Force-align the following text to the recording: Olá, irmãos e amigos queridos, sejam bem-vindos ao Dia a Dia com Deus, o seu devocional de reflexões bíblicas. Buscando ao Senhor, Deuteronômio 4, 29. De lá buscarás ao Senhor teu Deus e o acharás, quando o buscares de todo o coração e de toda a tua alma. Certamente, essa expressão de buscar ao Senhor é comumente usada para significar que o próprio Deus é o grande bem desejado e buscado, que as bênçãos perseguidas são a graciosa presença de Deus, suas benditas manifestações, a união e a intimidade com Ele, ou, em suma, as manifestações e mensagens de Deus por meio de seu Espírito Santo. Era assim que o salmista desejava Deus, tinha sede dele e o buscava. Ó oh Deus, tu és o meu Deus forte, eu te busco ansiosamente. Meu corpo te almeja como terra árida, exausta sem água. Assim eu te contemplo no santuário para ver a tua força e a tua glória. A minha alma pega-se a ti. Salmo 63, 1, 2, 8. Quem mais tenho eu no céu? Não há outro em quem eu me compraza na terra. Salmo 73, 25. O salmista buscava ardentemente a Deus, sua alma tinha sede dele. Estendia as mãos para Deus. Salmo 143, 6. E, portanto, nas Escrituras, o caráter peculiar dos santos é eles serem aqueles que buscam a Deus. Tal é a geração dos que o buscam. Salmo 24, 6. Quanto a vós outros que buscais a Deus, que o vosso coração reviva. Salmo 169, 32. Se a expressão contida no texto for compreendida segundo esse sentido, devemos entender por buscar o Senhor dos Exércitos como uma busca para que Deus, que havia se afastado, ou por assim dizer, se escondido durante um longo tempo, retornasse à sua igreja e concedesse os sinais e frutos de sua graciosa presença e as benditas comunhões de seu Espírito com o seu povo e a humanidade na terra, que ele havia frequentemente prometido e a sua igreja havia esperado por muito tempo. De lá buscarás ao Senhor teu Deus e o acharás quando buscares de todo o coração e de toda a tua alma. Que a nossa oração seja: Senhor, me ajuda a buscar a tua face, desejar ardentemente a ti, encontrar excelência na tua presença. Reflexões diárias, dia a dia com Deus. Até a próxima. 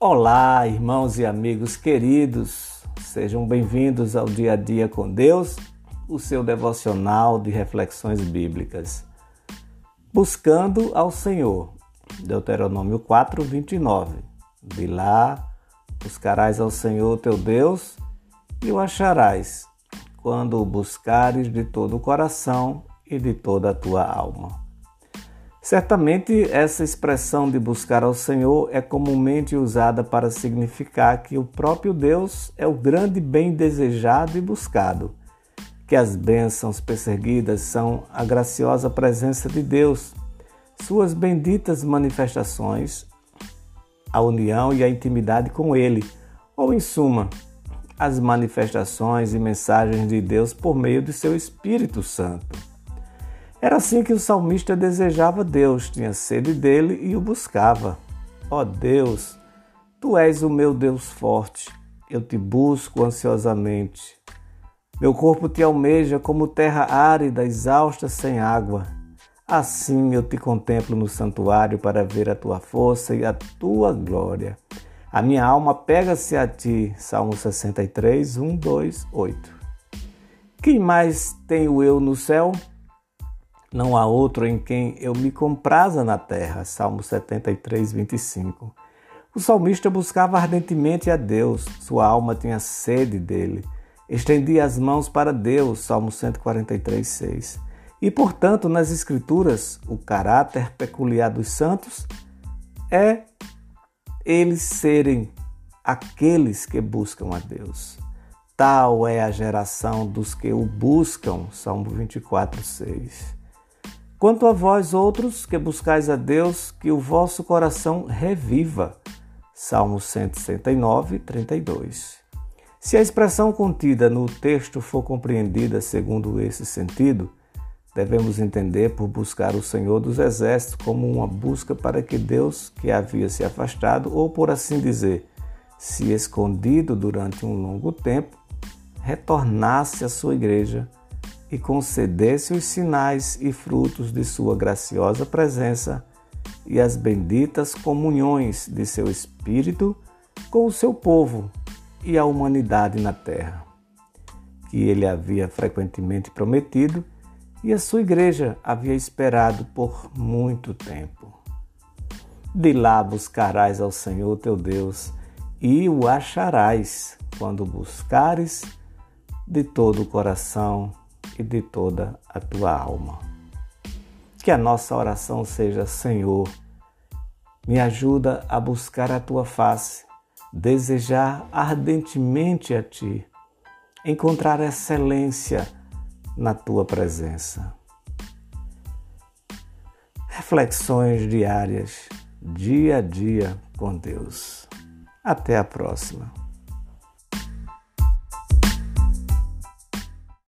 Olá, 0.00 0.64
irmãos 0.64 1.18
e 1.18 1.26
amigos 1.26 1.76
queridos, 1.76 2.84
sejam 3.00 3.44
bem-vindos 3.48 4.14
ao 4.14 4.26
Dia 4.26 4.52
a 4.52 4.56
Dia 4.56 4.88
com 4.88 5.10
Deus, 5.10 5.56
o 6.08 6.20
seu 6.20 6.44
devocional 6.44 7.40
de 7.40 7.50
reflexões 7.50 8.20
bíblicas. 8.20 9.04
Buscando 10.14 10.92
ao 10.94 11.10
Senhor, 11.10 11.74
Deuteronômio 12.20 13.00
4, 13.00 13.42
29. 13.42 14.18
De 14.62 14.86
lá 14.86 15.50
buscarás 16.00 16.60
ao 16.60 16.70
Senhor 16.70 17.18
teu 17.18 17.36
Deus 17.36 17.96
e 18.62 18.70
o 18.70 18.78
acharás, 18.78 19.66
quando 20.18 20.62
o 20.62 20.64
buscares 20.64 21.52
de 21.52 21.64
todo 21.64 21.96
o 21.96 22.00
coração 22.00 22.84
e 23.04 23.18
de 23.18 23.34
toda 23.34 23.70
a 23.70 23.74
tua 23.74 24.04
alma. 24.04 24.67
Certamente, 25.68 26.50
essa 26.50 26.82
expressão 26.82 27.50
de 27.50 27.58
buscar 27.58 28.02
ao 28.02 28.14
Senhor 28.14 28.70
é 28.72 28.80
comumente 28.80 29.54
usada 29.54 30.02
para 30.02 30.30
significar 30.30 31.22
que 31.22 31.36
o 31.36 31.44
próprio 31.44 31.92
Deus 31.92 32.50
é 32.56 32.66
o 32.66 32.72
grande 32.72 33.20
bem 33.20 33.54
desejado 33.54 34.38
e 34.38 34.40
buscado, 34.40 35.14
que 35.86 35.94
as 35.94 36.16
bênçãos 36.16 36.80
perseguidas 36.80 37.60
são 37.60 38.04
a 38.10 38.24
graciosa 38.24 38.88
presença 38.88 39.46
de 39.46 39.62
Deus, 39.62 40.14
suas 40.84 41.12
benditas 41.12 41.84
manifestações, 41.84 43.06
a 44.10 44.22
união 44.22 44.72
e 44.72 44.82
a 44.82 44.88
intimidade 44.88 45.50
com 45.50 45.76
Ele, 45.76 46.02
ou, 46.56 46.72
em 46.72 46.80
suma, 46.80 47.28
as 47.98 48.18
manifestações 48.18 49.34
e 49.34 49.38
mensagens 49.38 50.08
de 50.08 50.22
Deus 50.22 50.54
por 50.54 50.74
meio 50.74 51.02
de 51.02 51.12
seu 51.12 51.36
Espírito 51.36 52.02
Santo. 52.02 52.67
Era 53.60 53.76
assim 53.76 54.04
que 54.04 54.12
o 54.12 54.18
salmista 54.20 54.76
desejava 54.76 55.42
Deus, 55.42 55.90
tinha 55.90 56.12
sede 56.12 56.54
dele 56.54 56.98
e 57.02 57.16
o 57.16 57.20
buscava. 57.20 57.98
Ó 58.48 58.60
oh 58.60 58.64
Deus, 58.64 59.36
tu 60.00 60.16
és 60.16 60.44
o 60.44 60.48
meu 60.48 60.72
Deus 60.72 61.10
forte, 61.10 61.68
eu 62.08 62.20
te 62.20 62.38
busco 62.38 63.04
ansiosamente. 63.04 64.16
Meu 65.00 65.12
corpo 65.12 65.48
te 65.48 65.60
almeja 65.60 66.20
como 66.20 66.46
terra 66.46 66.86
árida, 66.88 67.44
exausta 67.44 68.08
sem 68.08 68.38
água. 68.38 68.86
Assim 69.46 70.14
eu 70.14 70.22
te 70.22 70.36
contemplo 70.36 70.94
no 70.94 71.08
santuário 71.08 71.78
para 71.78 72.04
ver 72.04 72.30
a 72.30 72.36
tua 72.36 72.60
força 72.60 73.14
e 73.14 73.24
a 73.24 73.32
tua 73.32 73.92
glória. 73.92 74.56
A 75.10 75.20
minha 75.20 75.44
alma 75.44 75.74
pega-se 75.74 76.36
a 76.36 76.46
ti. 76.46 76.94
Salmo 76.96 77.34
63, 77.34 78.36
1, 78.36 78.56
2, 78.56 79.06
8. 79.12 79.58
Quem 80.62 80.78
mais 80.78 81.32
tenho 81.46 81.82
eu 81.82 81.98
no 81.98 82.14
céu? 82.14 82.52
Não 83.72 83.96
há 83.96 84.06
outro 84.06 84.46
em 84.46 84.58
quem 84.58 84.96
eu 84.98 85.12
me 85.12 85.30
compraza 85.30 86.02
na 86.02 86.16
terra. 86.16 86.64
Salmo 86.64 87.02
73, 87.02 87.92
25. 87.92 88.74
O 89.34 89.40
salmista 89.40 89.90
buscava 89.90 90.38
ardentemente 90.38 91.10
a 91.10 91.16
Deus, 91.16 91.66
sua 91.80 92.06
alma 92.06 92.34
tinha 92.34 92.58
sede 92.58 93.18
dele. 93.18 93.64
Estendia 94.08 94.64
as 94.64 94.78
mãos 94.78 95.08
para 95.08 95.32
Deus. 95.32 95.80
Salmo 95.80 96.10
143, 96.10 97.06
6. 97.06 97.60
E, 98.00 98.10
portanto, 98.10 98.68
nas 98.68 98.90
Escrituras, 98.90 99.78
o 99.86 99.98
caráter 99.98 100.72
peculiar 100.72 101.28
dos 101.28 101.48
santos 101.48 102.06
é 102.90 103.22
eles 104.24 104.62
serem 104.62 105.30
aqueles 105.84 106.64
que 106.64 106.80
buscam 106.80 107.34
a 107.34 107.38
Deus. 107.38 107.98
Tal 108.56 109.06
é 109.06 109.20
a 109.20 109.30
geração 109.30 110.06
dos 110.06 110.34
que 110.34 110.52
o 110.52 110.64
buscam. 110.64 111.46
Salmo 111.50 111.90
24, 111.90 112.62
6. 112.62 113.37
Quanto 114.18 114.48
a 114.48 114.52
vós 114.52 114.94
outros 114.94 115.46
que 115.46 115.56
buscais 115.56 116.10
a 116.10 116.16
Deus, 116.16 116.72
que 116.72 116.90
o 116.90 116.98
vosso 116.98 117.44
coração 117.44 118.04
reviva. 118.04 118.96
Salmo 119.54 120.00
169, 120.00 121.20
32. 121.20 122.16
Se 122.80 122.96
a 122.96 123.00
expressão 123.00 123.52
contida 123.52 124.10
no 124.10 124.26
texto 124.26 124.80
for 124.80 125.04
compreendida 125.04 125.80
segundo 125.80 126.40
esse 126.40 126.66
sentido, 126.66 127.30
devemos 127.94 128.40
entender 128.40 128.96
por 128.96 129.06
buscar 129.06 129.54
o 129.54 129.62
Senhor 129.62 130.00
dos 130.00 130.18
Exércitos 130.18 130.84
como 130.84 131.08
uma 131.08 131.26
busca 131.28 131.72
para 131.72 132.02
que 132.02 132.18
Deus, 132.18 132.72
que 132.80 132.90
havia 132.90 133.28
se 133.28 133.44
afastado, 133.44 134.12
ou 134.12 134.28
por 134.28 134.50
assim 134.50 134.80
dizer, 134.80 135.28
se 135.78 136.10
escondido 136.10 136.96
durante 136.96 137.46
um 137.46 137.54
longo 137.54 137.92
tempo, 137.92 138.36
retornasse 139.00 140.04
à 140.04 140.08
sua 140.08 140.34
igreja 140.34 140.88
e 141.50 141.58
concedesse 141.58 142.52
os 142.52 142.64
sinais 142.64 143.38
e 143.40 143.52
frutos 143.52 144.12
de 144.12 144.24
sua 144.24 144.56
graciosa 144.56 145.24
presença 145.24 146.04
e 146.66 146.78
as 146.80 146.96
benditas 146.96 147.74
comunhões 147.74 148.68
de 148.68 148.84
seu 148.84 149.10
Espírito 149.10 149.96
com 150.50 150.66
o 150.66 150.72
seu 150.72 150.92
povo 150.92 151.50
e 152.04 152.16
a 152.16 152.24
humanidade 152.24 153.00
na 153.00 153.12
terra, 153.12 153.64
que 154.70 154.76
ele 154.76 155.06
havia 155.06 155.48
frequentemente 155.48 156.30
prometido 156.30 157.04
e 157.64 157.72
a 157.72 157.78
sua 157.78 158.02
igreja 158.02 158.56
havia 158.62 158.94
esperado 158.94 159.64
por 159.66 160.10
muito 160.16 160.74
tempo. 160.74 161.38
De 162.54 162.72
lá 162.72 163.02
buscarás 163.02 163.80
ao 163.80 163.90
Senhor 163.90 164.36
teu 164.38 164.56
Deus 164.56 165.12
e 165.60 165.88
o 165.88 166.06
acharás 166.06 167.18
quando 167.38 167.64
buscares 167.64 168.62
de 169.46 169.64
todo 169.64 170.02
o 170.02 170.06
coração 170.06 170.92
e 171.38 171.42
de 171.42 171.62
toda 171.62 172.18
a 172.28 172.40
tua 172.40 172.76
alma. 172.76 173.20
Que 174.42 174.50
a 174.50 174.58
nossa 174.58 174.96
oração 174.96 175.44
seja: 175.44 175.86
Senhor, 175.86 176.48
me 177.66 177.78
ajuda 177.78 178.44
a 178.48 178.58
buscar 178.58 179.12
a 179.12 179.20
tua 179.20 179.44
face, 179.44 180.04
desejar 180.52 181.46
ardentemente 181.52 182.74
a 182.74 182.82
ti, 182.82 183.26
encontrar 184.04 184.60
excelência 184.60 185.68
na 186.36 186.54
tua 186.54 186.84
presença. 186.84 187.74
Reflexões 190.28 191.28
diárias, 191.28 192.08
dia 192.40 192.98
a 192.98 193.00
dia 193.00 193.60
com 193.76 193.96
Deus. 193.96 194.66
Até 195.22 195.58
a 195.58 195.64
próxima. 195.64 196.47